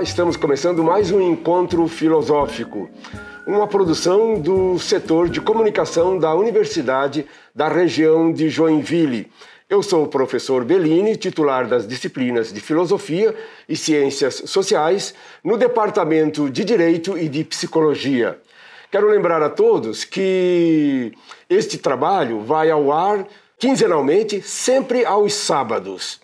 [0.00, 2.88] Estamos começando mais um encontro filosófico,
[3.46, 9.30] uma produção do setor de comunicação da Universidade da região de Joinville.
[9.68, 13.34] Eu sou o professor Bellini, titular das disciplinas de Filosofia
[13.68, 15.14] e Ciências Sociais
[15.44, 18.38] no Departamento de Direito e de Psicologia.
[18.90, 21.12] Quero lembrar a todos que
[21.50, 23.26] este trabalho vai ao ar
[23.58, 26.20] quinzenalmente, sempre aos sábados.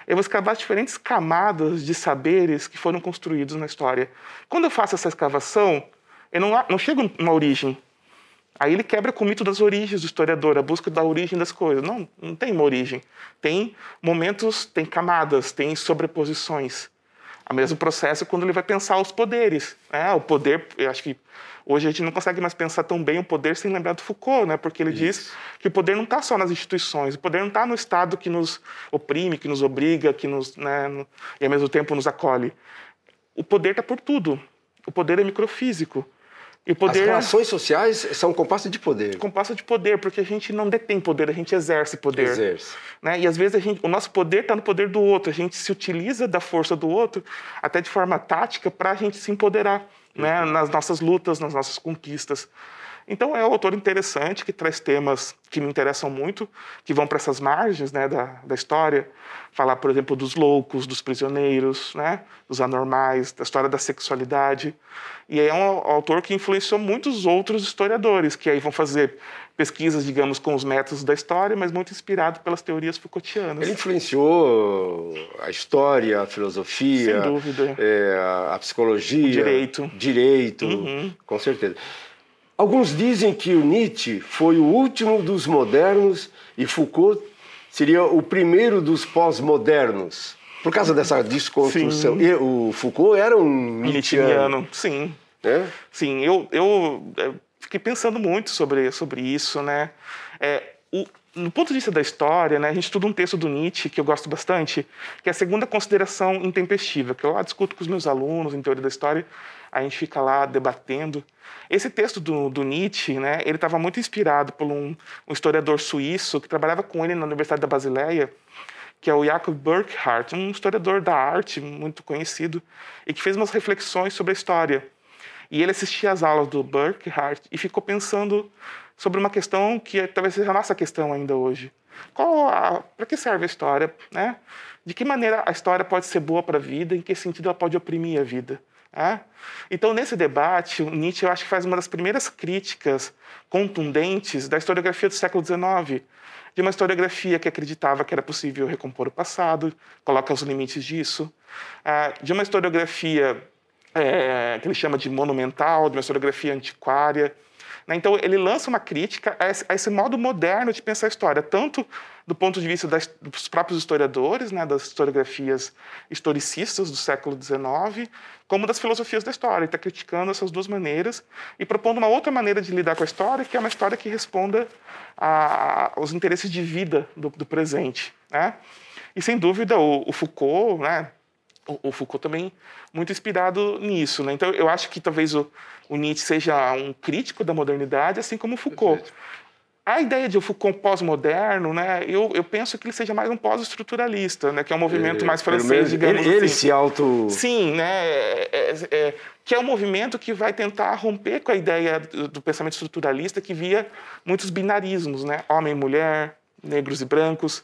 [0.07, 4.09] eu vou escavar diferentes camadas de saberes que foram construídos na história.
[4.47, 5.83] Quando eu faço essa escavação,
[6.31, 7.77] eu não, não chego numa origem.
[8.59, 11.51] Aí ele quebra com o mito das origens do historiador, a busca da origem das
[11.51, 11.83] coisas.
[11.83, 13.01] Não, não tem uma origem.
[13.39, 16.89] Tem momentos, tem camadas, tem sobreposições.
[17.49, 19.75] O mesmo processo quando ele vai pensar os poderes.
[19.91, 20.11] Né?
[20.13, 21.17] O poder, eu acho que
[21.69, 24.47] Hoje a gente não consegue mais pensar tão bem o poder sem lembrar do Foucault,
[24.47, 24.55] né?
[24.55, 24.99] porque ele Isso.
[24.99, 28.15] diz que o poder não está só nas instituições, o poder não está no Estado
[28.15, 31.05] que nos oprime, que nos obriga, que nos, né,
[31.41, 32.53] e ao mesmo tempo nos acolhe.
[33.35, 34.39] O poder está por tudo.
[34.87, 36.07] O poder é microfísico.
[36.67, 39.17] E poder, As relações sociais são compasso de poder.
[39.17, 42.23] Compasso de poder, porque a gente não detém poder, a gente exerce poder.
[42.23, 42.75] Exerce.
[43.01, 43.21] Né?
[43.21, 45.55] E às vezes a gente, o nosso poder está no poder do outro, a gente
[45.55, 47.23] se utiliza da força do outro,
[47.61, 50.43] até de forma tática, para a gente se empoderar né?
[50.43, 52.49] nas nossas lutas, nas nossas conquistas.
[53.07, 56.47] Então é um autor interessante que traz temas que me interessam muito,
[56.83, 59.09] que vão para essas margens né, da, da história.
[59.51, 64.75] Falar, por exemplo, dos loucos, dos prisioneiros, né, dos anormais, da história da sexualidade.
[65.29, 69.17] E é um autor que influenciou muitos outros historiadores, que aí vão fazer
[69.55, 73.63] pesquisas, digamos, com os métodos da história, mas muito inspirado pelas teorias Foucaultianas.
[73.63, 77.23] Ele influenciou a história, a filosofia,
[77.77, 78.17] é,
[78.51, 81.11] a psicologia, o direito, direito, uhum.
[81.25, 81.75] com certeza.
[82.57, 87.21] Alguns dizem que o Nietzsche foi o último dos modernos e Foucault
[87.69, 90.35] seria o primeiro dos pós-modernos.
[90.63, 92.19] Por causa dessa desconstrução.
[92.19, 94.67] E o Foucault era um Nietzscheano.
[94.71, 95.13] Sim.
[95.43, 95.65] É?
[95.91, 99.91] Sim, eu, eu, eu, fiquei pensando muito sobre, sobre isso, né?
[100.39, 101.05] É, o,
[101.37, 103.99] no ponto de vista da história, né, a gente estuda um texto do Nietzsche que
[103.99, 104.85] eu gosto bastante,
[105.21, 108.61] que é a segunda consideração intempestiva, que eu lá discuto com os meus alunos em
[108.61, 109.25] teoria da história,
[109.71, 111.23] a gente fica lá debatendo.
[111.69, 114.95] Esse texto do, do Nietzsche, né, ele estava muito inspirado por um,
[115.27, 118.33] um, historiador suíço que trabalhava com ele na Universidade da Basileia,
[118.99, 122.61] que é o Jakob Burckhardt, um historiador da arte muito conhecido,
[123.05, 124.87] e que fez umas reflexões sobre a história.
[125.51, 128.51] E ele assistia às aulas do Burckhardt e ficou pensando
[128.97, 131.71] sobre uma questão que talvez seja a nossa questão ainda hoje.
[132.15, 133.93] Para que serve a história?
[134.11, 134.35] Né?
[134.83, 136.95] De que maneira a história pode ser boa para a vida?
[136.95, 138.59] Em que sentido ela pode oprimir a vida?
[138.91, 139.19] É?
[139.69, 143.13] Então, nesse debate, o Nietzsche eu acho que faz uma das primeiras críticas
[143.47, 146.01] contundentes da historiografia do século XIX,
[146.55, 149.71] de uma historiografia que acreditava que era possível recompor o passado,
[150.03, 151.31] coloca os limites disso,
[151.85, 153.37] é, de uma historiografia
[153.93, 157.35] é, que ele chama de monumental, de uma historiografia antiquária, né?
[157.95, 161.41] Então, ele lança uma crítica a esse, a esse, modo moderno de pensar a história,
[161.41, 161.85] tanto
[162.25, 165.73] do ponto de vista das, dos próprios historiadores, né, das historiografias
[166.11, 168.09] historicistas do século XIX,
[168.45, 169.59] como das filosofias da história.
[169.59, 171.23] Ele está criticando essas duas maneiras
[171.57, 174.09] e propondo uma outra maneira de lidar com a história, que é uma história que
[174.09, 174.67] responda
[175.15, 178.13] a, aos interesses de vida do, do presente.
[178.29, 178.53] Né?
[179.15, 181.11] E, sem dúvida, o, o Foucault, né,
[181.67, 182.51] o, Foucault também
[182.93, 184.23] muito inspirado nisso.
[184.23, 184.33] Né?
[184.33, 185.49] Então, eu acho que talvez o,
[185.89, 189.01] o Nietzsche seja um crítico da modernidade, assim como o Foucault.
[189.01, 189.17] Perfeito.
[189.85, 193.37] A ideia de um Foucault pós-moderno, né, eu, eu penso que ele seja mais um
[193.37, 196.37] pós-estruturalista, né, que é um movimento é, mais francês, digamos ele, assim.
[196.37, 197.27] Ele se auto...
[197.29, 199.13] Sim, né, é, é, é,
[199.45, 203.39] que é um movimento que vai tentar romper com a ideia do, do pensamento estruturalista
[203.39, 203.87] que via
[204.25, 207.63] muitos binarismos, né, homem e mulher, negros e brancos.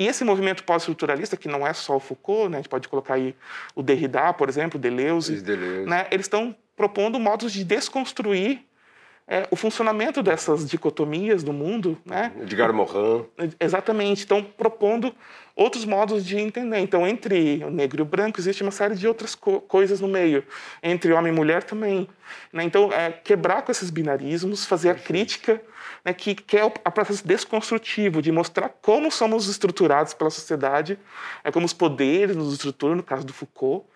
[0.00, 3.14] E esse movimento pós-estruturalista, que não é só o Foucault, né, a gente pode colocar
[3.14, 3.36] aí
[3.74, 5.86] o Derrida, por exemplo, Deleuze, Deleuze.
[5.86, 8.64] Né, eles estão propondo modos de desconstruir
[9.28, 11.98] é, o funcionamento dessas dicotomias do mundo.
[12.06, 12.32] Né?
[12.40, 13.26] Edgar Morin.
[13.60, 14.20] Exatamente.
[14.20, 15.14] Estão propondo
[15.54, 16.78] outros modos de entender.
[16.78, 20.08] Então, entre o negro e o branco, existe uma série de outras co coisas no
[20.08, 20.42] meio.
[20.82, 22.08] Entre homem e mulher também.
[22.50, 22.64] Né?
[22.64, 25.60] Então, é, quebrar com esses binarismos, fazer a crítica
[26.04, 30.98] né, que, que é o processo desconstrutivo, de mostrar como somos estruturados pela sociedade,
[31.44, 33.86] é, como os poderes nos estruturam, no caso do Foucault,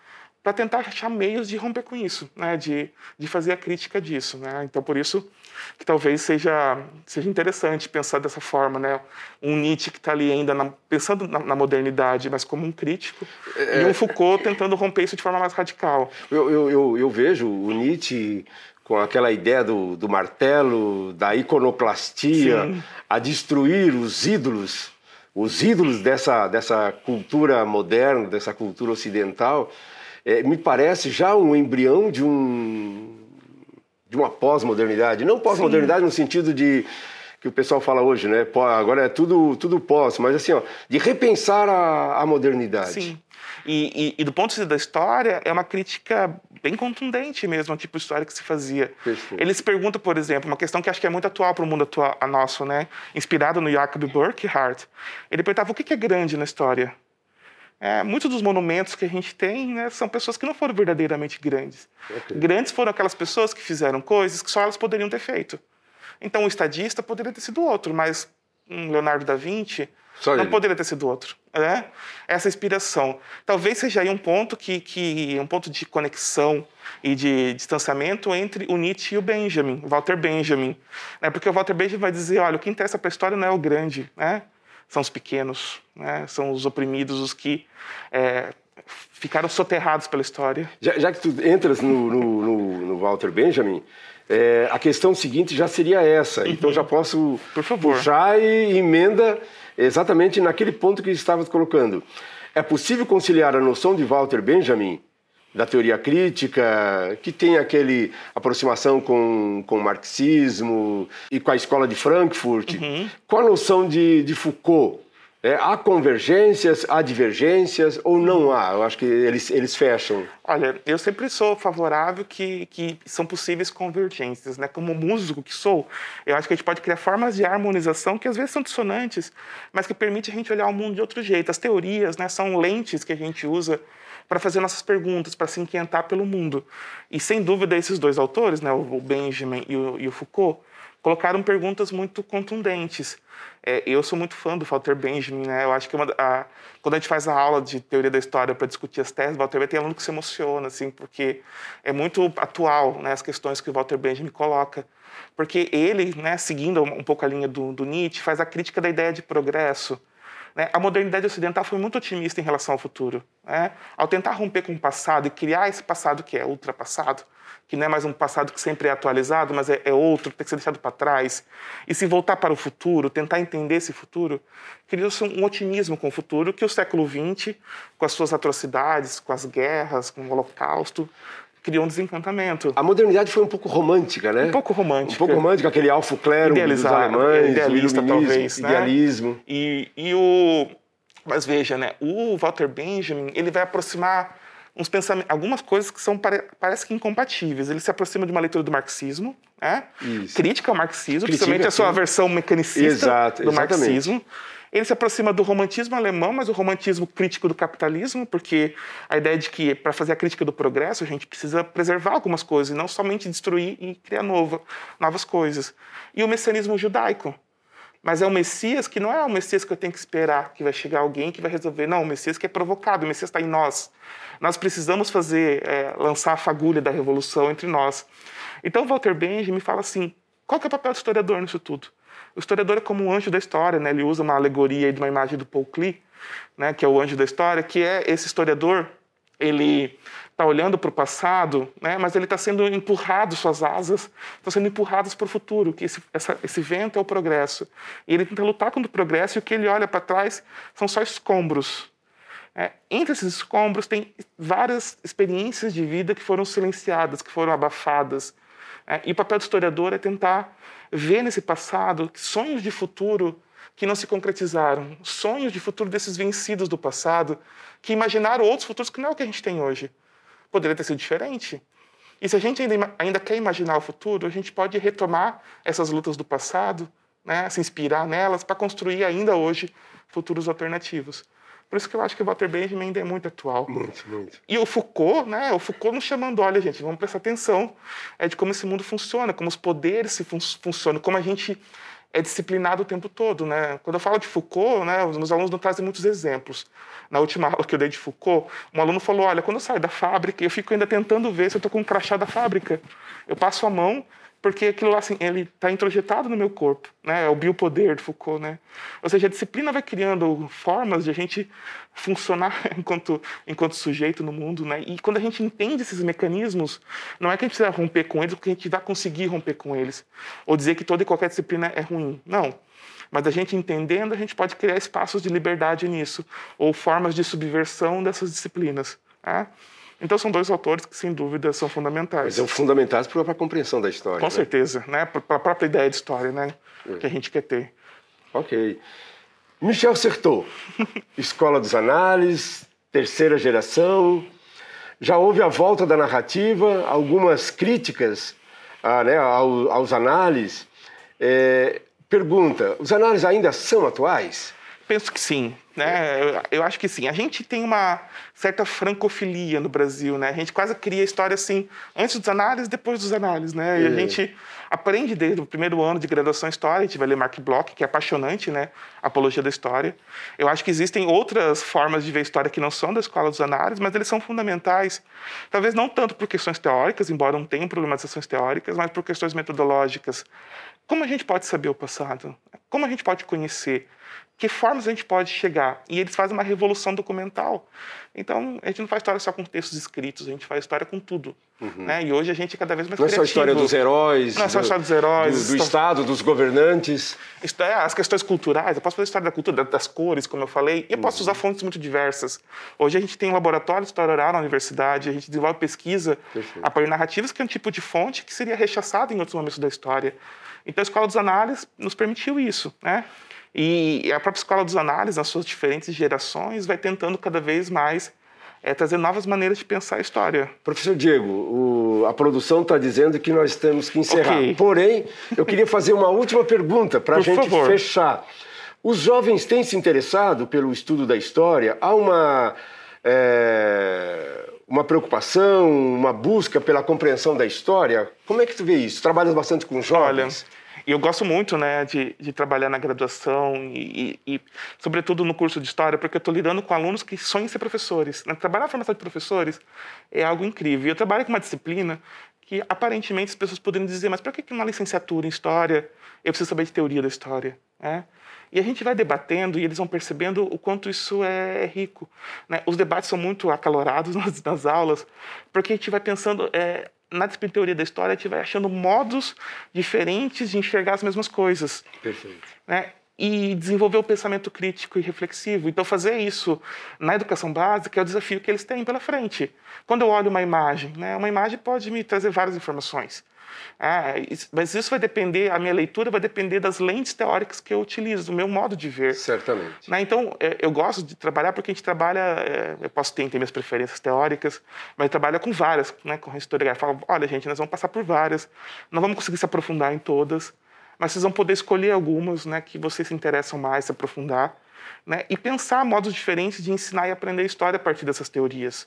[0.45, 4.37] para tentar achar meios de romper com isso, né, de, de fazer a crítica disso.
[4.37, 4.65] Né?
[4.65, 5.27] Então, por isso
[5.79, 9.01] que talvez seja, seja interessante pensar dessa forma, né?
[9.43, 13.27] Um Nietzsche que está ali ainda na, pensando na, na, modernidade, mas como um crítico,
[13.57, 16.11] é, e um Foucault tentando romper isso de forma mais radical.
[16.31, 18.45] Eu, eu, eu, eu vejo o Nietzsche
[18.85, 22.83] com aquela ideia do, do martelo, da iconoclastia, Sim.
[23.09, 24.93] a destruir os ídolos,
[25.35, 29.73] os ídolos dessa, dessa cultura moderna, dessa cultura ocidental,
[30.23, 33.17] é, me parece já um embrião de um
[34.09, 36.87] de uma pós-modernidade, não pós-modernidade no sentido de
[37.45, 38.47] que o pessoal fala hoje, né?
[38.75, 42.93] Agora é tudo tudo pós, mas assim, ó, de repensar a, a modernidade.
[42.93, 43.19] Sim.
[43.67, 47.73] E, e, e, do ponto de vista da história, é uma crítica bem contundente mesmo
[47.73, 48.91] ao tipo de história que se fazia.
[49.05, 49.39] Perfeito.
[49.39, 51.67] Ele se pergunta, por exemplo, uma questão que acho que é muito atual para o
[51.67, 52.89] mundo atual, nosso, né?
[53.15, 54.89] Inspirado no Jacob Burckhardt.
[55.31, 56.95] Ele perguntava o que é grande na história.
[57.79, 61.39] É, muitos dos monumentos que a gente tem né, são pessoas que não foram verdadeiramente
[61.39, 61.91] grandes.
[62.09, 62.39] Okay.
[62.39, 65.61] Grandes foram aquelas pessoas que fizeram coisas que só elas poderiam ter feito.
[66.21, 68.29] Então, o estadista poderia ter sido outro, mas
[68.69, 69.89] um Leonardo da Vinci
[70.21, 70.51] só não ele.
[70.51, 71.37] poderia ter sido outro.
[71.53, 71.85] Né?
[72.27, 73.19] Essa inspiração.
[73.45, 76.67] Talvez seja aí um ponto que, que um ponto de conexão
[77.03, 80.77] e de distanciamento entre o Nietzsche e o Benjamin, o Walter Benjamin.
[81.21, 81.31] Né?
[81.31, 83.51] Porque o Walter Benjamin vai dizer, olha, o que interessa para a história não é
[83.51, 84.43] o grande, né?
[84.89, 86.27] são os pequenos, né?
[86.27, 87.67] são os oprimidos, os que
[88.13, 88.53] é,
[88.87, 90.71] ficaram soterrados pela história.
[90.81, 93.83] Já, já que tu entras no, no, no, no Walter Benjamin,
[94.29, 96.43] é, a questão seguinte já seria essa.
[96.43, 96.49] Uhum.
[96.49, 97.39] Então já posso
[97.81, 99.39] puxar e emenda
[99.77, 102.03] exatamente naquele ponto que estavas colocando.
[102.55, 105.01] É possível conciliar a noção de Walter Benjamin
[105.55, 111.87] da teoria crítica, que tem aquele aproximação com, com o marxismo e com a escola
[111.87, 113.09] de Frankfurt, uhum.
[113.27, 114.99] com a noção de, de Foucault,
[115.45, 118.73] é, há convergências, há divergências ou não há?
[118.73, 120.27] Eu acho que eles, eles fecham.
[120.43, 124.57] Olha, eu sempre sou favorável que, que são possíveis convergências.
[124.57, 124.67] Né?
[124.67, 125.87] Como músico que sou,
[126.25, 129.31] eu acho que a gente pode criar formas de harmonização que às vezes são dissonantes,
[129.71, 131.51] mas que permite a gente olhar o mundo de outro jeito.
[131.51, 133.79] As teorias né, são lentes que a gente usa
[134.27, 136.65] para fazer nossas perguntas, para se inquietar pelo mundo.
[137.11, 140.59] E sem dúvida esses dois autores, né, o Benjamin e o, e o Foucault,
[141.05, 143.19] colocaram perguntas muito contundentes.
[143.63, 145.63] É, eu sou muito fã do Walter Benjamin, né?
[145.63, 146.47] Eu acho que uma, a,
[146.81, 149.59] quando a gente faz a aula de teoria da história para discutir as teses, Walter
[149.59, 151.43] Benjamin tem aluno que se emociona, assim, porque
[151.83, 153.13] é muito atual, né?
[153.13, 154.87] As questões que o Walter Benjamin coloca,
[155.37, 156.39] porque ele, né?
[156.39, 160.01] Seguindo um pouco a linha do, do Nietzsche, faz a crítica da ideia de progresso.
[160.57, 160.71] Né?
[160.73, 163.23] A modernidade ocidental foi muito otimista em relação ao futuro.
[163.45, 163.73] Né?
[163.95, 167.25] Ao tentar romper com o passado e criar esse passado que é ultrapassado,
[167.75, 170.37] que não é mais um passado que sempre é atualizado, mas é, é outro que
[170.37, 171.45] tem que ser deixado para trás,
[171.89, 174.41] e se voltar para o futuro, tentar entender esse futuro,
[174.87, 177.57] criou-se um otimismo com o futuro que o século XX,
[177.99, 181.09] com as suas atrocidades, com as guerras, com o holocausto,
[181.65, 182.73] criou um desencantamento.
[182.77, 184.45] A modernidade foi um pouco romântica, né?
[184.45, 185.15] Um pouco romântica.
[185.15, 188.69] Um pouco romântica, aquele alfo clero dos alemães, idealista talvez, né?
[188.69, 189.41] idealismo.
[189.49, 190.69] E, e o
[191.27, 191.93] mas veja, né?
[192.01, 194.44] O Walter Benjamin ele vai aproximar
[194.77, 196.21] uns pensamentos, algumas coisas que são
[196.59, 197.71] parece que incompatíveis.
[197.71, 199.85] Ele se aproxima de uma leitura do marxismo, né?
[200.35, 204.25] crítica ao marxismo, principalmente a sua versão mecanicista Exato, do marxismo.
[204.73, 208.75] Ele se aproxima do romantismo alemão, mas o romantismo crítico do capitalismo, porque
[209.09, 212.43] a ideia de que para fazer a crítica do progresso a gente precisa preservar algumas
[212.43, 214.61] coisas e não somente destruir e criar nova,
[214.99, 215.73] novas coisas.
[216.13, 217.33] E o messianismo judaico,
[218.05, 220.63] mas é o Messias que não é o Messias que eu tenho que esperar que
[220.63, 221.87] vai chegar alguém que vai resolver.
[221.87, 223.91] Não, o Messias que é provocado, o Messias está em nós.
[224.39, 228.07] Nós precisamos fazer, é, lançar a fagulha da revolução entre nós.
[228.63, 230.15] Então, Walter Benjamin fala assim:
[230.47, 231.89] qual que é o papel do historiador nisso tudo?
[232.37, 233.91] O historiador é como um anjo da história, né?
[233.91, 236.03] Ele usa uma alegoria de uma imagem do Paul Klee,
[236.59, 236.75] né?
[236.75, 238.87] Que é o anjo da história, que é esse historiador.
[239.41, 239.99] Ele
[240.35, 241.97] está olhando para o passado, né?
[241.97, 245.73] Mas ele está sendo empurrado, suas asas estão sendo empurradas para o futuro.
[245.73, 247.69] Que esse, essa, esse vento é o progresso.
[248.07, 250.43] E ele tenta lutar contra o progresso e o que ele olha para trás
[250.75, 251.89] são só escombros.
[252.53, 258.35] É, entre esses escombros tem várias experiências de vida que foram silenciadas, que foram abafadas.
[258.87, 260.57] É, e o papel do historiador é tentar
[260.91, 263.41] ver nesse passado sonhos de futuro
[263.77, 267.39] que não se concretizaram, sonhos de futuro desses vencidos do passado,
[267.81, 269.91] que imaginaram outros futuros que não é o que a gente tem hoje.
[270.55, 271.61] Poderia ter sido diferente.
[272.23, 275.91] E se a gente ainda, ainda quer imaginar o futuro, a gente pode retomar essas
[275.91, 276.89] lutas do passado,
[277.25, 279.75] né, se inspirar nelas para construir ainda hoje
[280.07, 281.25] futuros alternativos.
[281.69, 283.67] Por isso que eu acho que o Walter Benjamin ainda é muito atual.
[283.69, 284.41] Muito, muito.
[284.49, 285.53] E o Foucault, né?
[285.53, 287.75] O Foucault nos chamando, olha, gente, vamos prestar atenção
[288.17, 291.61] é de como esse mundo funciona, como os poderes se fun funcionam, como a gente
[292.15, 293.79] é disciplinado o tempo todo, né?
[293.83, 296.65] Quando eu falo de Foucault, né, os meus alunos não trazem muitos exemplos.
[297.11, 299.81] Na última aula que eu dei de Foucault, um aluno falou: "Olha, quando eu saio
[299.81, 302.81] da fábrica, eu fico ainda tentando ver se eu estou com um crachá da fábrica.
[303.27, 304.07] Eu passo a mão
[304.45, 307.25] porque aquilo assim, ele está introjetado no meu corpo, né?
[307.25, 308.59] É o biopoder de Foucault, né?
[309.03, 311.51] Ou seja, a disciplina vai criando formas de a gente
[311.95, 314.83] funcionar enquanto, enquanto sujeito no mundo, né?
[314.87, 316.79] E quando a gente entende esses mecanismos,
[317.19, 319.55] não é que a gente precisa romper com eles, porque a gente vai conseguir romper
[319.55, 320.05] com eles.
[320.45, 322.21] Ou dizer que toda e qualquer disciplina é ruim.
[322.27, 322.55] Não.
[323.11, 326.23] Mas a gente entendendo, a gente pode criar espaços de liberdade nisso,
[326.59, 328.99] ou formas de subversão dessas disciplinas.
[329.25, 329.47] Né?
[330.05, 332.25] Então são dois autores que, sem dúvida, são fundamentais.
[332.25, 334.21] Mas são fundamentais para a compreensão da história.
[334.21, 334.31] Com né?
[334.31, 335.07] certeza, né?
[335.07, 336.55] para a própria ideia de história né?
[336.87, 336.99] É.
[336.99, 337.73] que a gente quer ter.
[338.35, 338.79] Ok.
[339.63, 340.45] Michel Certeau,
[341.17, 344.23] Escola dos Análises, terceira geração.
[345.01, 348.37] Já houve a volta da narrativa, algumas críticas
[348.83, 350.69] ah, né, aos, aos análises.
[351.19, 354.53] É, pergunta: os análises ainda são atuais?
[354.87, 355.57] Penso que sim.
[355.77, 356.41] Né?
[356.51, 357.09] Eu, acho que sim.
[357.09, 358.01] A gente tem uma
[358.33, 360.29] certa francofilia no Brasil, né?
[360.29, 363.83] A gente quase cria história assim, antes dos análises, depois dos análises, né?
[363.83, 364.35] E a gente
[364.71, 367.73] aprende desde o primeiro ano de graduação em História, a gente vai ler Mark Bloch,
[367.75, 368.71] que é apaixonante, né?
[369.03, 369.97] Apologia da História.
[370.39, 373.41] Eu acho que existem outras formas de ver história que não são da escola dos
[373.41, 375.03] análises, mas eles são fundamentais.
[375.51, 380.25] Talvez não tanto por questões teóricas, embora não tenham problematizações teóricas, mas por questões metodológicas.
[380.87, 382.37] Como a gente pode saber o passado?
[382.69, 383.89] Como a gente pode conhecer?
[384.37, 385.83] que formas a gente pode chegar?
[385.89, 387.69] E eles fazem uma revolução documental,
[388.17, 391.01] Então, a gente não faz história só com textos escritos, a gente faz história com
[391.01, 391.35] tudo.
[391.61, 391.85] Uhum.
[391.85, 392.05] Né?
[392.05, 393.23] E hoje a gente é cada vez mais Não criativo.
[393.23, 394.37] é só a história dos heróis.
[394.37, 395.35] Não é só a história dos heróis.
[395.35, 397.17] Do, do então, Estado, dos governantes.
[397.59, 398.77] É, as questões culturais.
[398.77, 400.87] Eu posso fazer história da cultura, das cores, como eu falei.
[400.89, 401.23] E eu posso uhum.
[401.23, 402.39] usar fontes muito diversas.
[402.79, 405.09] Hoje a gente tem um laboratório de história oral na universidade.
[405.09, 406.89] A gente desenvolve pesquisa Perfeito.
[406.89, 410.15] narrativas, que é um tipo de fonte que seria rechaçado em outros momentos da história.
[410.67, 412.75] Então, a Escola dos Análises nos permitiu isso.
[412.83, 413.05] Né?
[413.55, 418.13] E a própria Escola dos Análises, nas suas diferentes gerações, vai tentando cada vez mais
[418.67, 420.51] é trazer novas maneiras de pensar a história.
[420.65, 424.39] Professor Diego, o, a produção está dizendo que nós temos que encerrar.
[424.39, 424.55] Okay.
[424.55, 425.05] Porém,
[425.37, 427.67] eu queria fazer uma última pergunta para a gente favor.
[427.67, 428.27] fechar.
[428.83, 431.77] Os jovens têm se interessado pelo estudo da história?
[431.79, 432.55] Há uma,
[433.05, 438.11] é, uma preocupação, uma busca pela compreensão da história?
[438.27, 439.03] Como é que tu vê isso?
[439.03, 440.47] Trabalhas bastante com jovens?
[440.49, 444.41] Olha, e eu gosto muito né, de, de trabalhar na graduação e, e, e,
[444.79, 448.25] sobretudo, no curso de História, porque eu estou lidando com alunos que sonham ser professores.
[448.27, 448.35] Né?
[448.35, 449.61] Trabalhar na formação de professores
[450.11, 450.89] é algo incrível.
[450.89, 452.01] Eu trabalho com uma disciplina
[452.43, 455.91] que, aparentemente, as pessoas poderiam dizer, mas para que uma licenciatura em História
[456.23, 457.59] eu preciso saber de teoria da História?
[457.81, 458.03] É?
[458.55, 462.09] E a gente vai debatendo e eles vão percebendo o quanto isso é rico.
[462.49, 462.63] Né?
[462.65, 465.05] Os debates são muito acalorados nas, nas aulas,
[465.53, 469.35] porque a gente vai pensando é, na teoria da história, a gente vai achando modos
[469.73, 471.85] diferentes de enxergar as mesmas coisas.
[472.01, 472.47] Perfeito.
[472.65, 472.93] Né?
[473.19, 475.69] E desenvolver o pensamento crítico e reflexivo.
[475.69, 476.61] Então, fazer isso
[476.99, 479.53] na educação básica é o desafio que eles têm pela frente.
[479.85, 483.25] Quando eu olho uma imagem, né, uma imagem pode me trazer várias informações.
[483.79, 484.15] Ah,
[484.53, 488.31] mas isso vai depender, a minha leitura vai depender das lentes teóricas que eu utilizo,
[488.31, 489.15] do meu modo de ver.
[489.15, 489.91] Certamente.
[489.91, 490.01] Né?
[490.01, 493.39] Então, é, eu gosto de trabalhar porque a gente trabalha, é, eu posso ter, ter
[493.39, 494.63] minhas preferências teóricas,
[494.97, 496.81] mas trabalha com várias, né, com a historiografia.
[496.81, 498.49] Fala, olha, gente, nós vamos passar por várias,
[498.91, 500.53] não vamos conseguir se aprofundar em todas,
[500.99, 504.57] mas vocês vão poder escolher algumas né, que vocês se interessam mais, se aprofundar.
[505.07, 508.87] Né, e pensar modos diferentes de ensinar e aprender história a partir dessas teorias.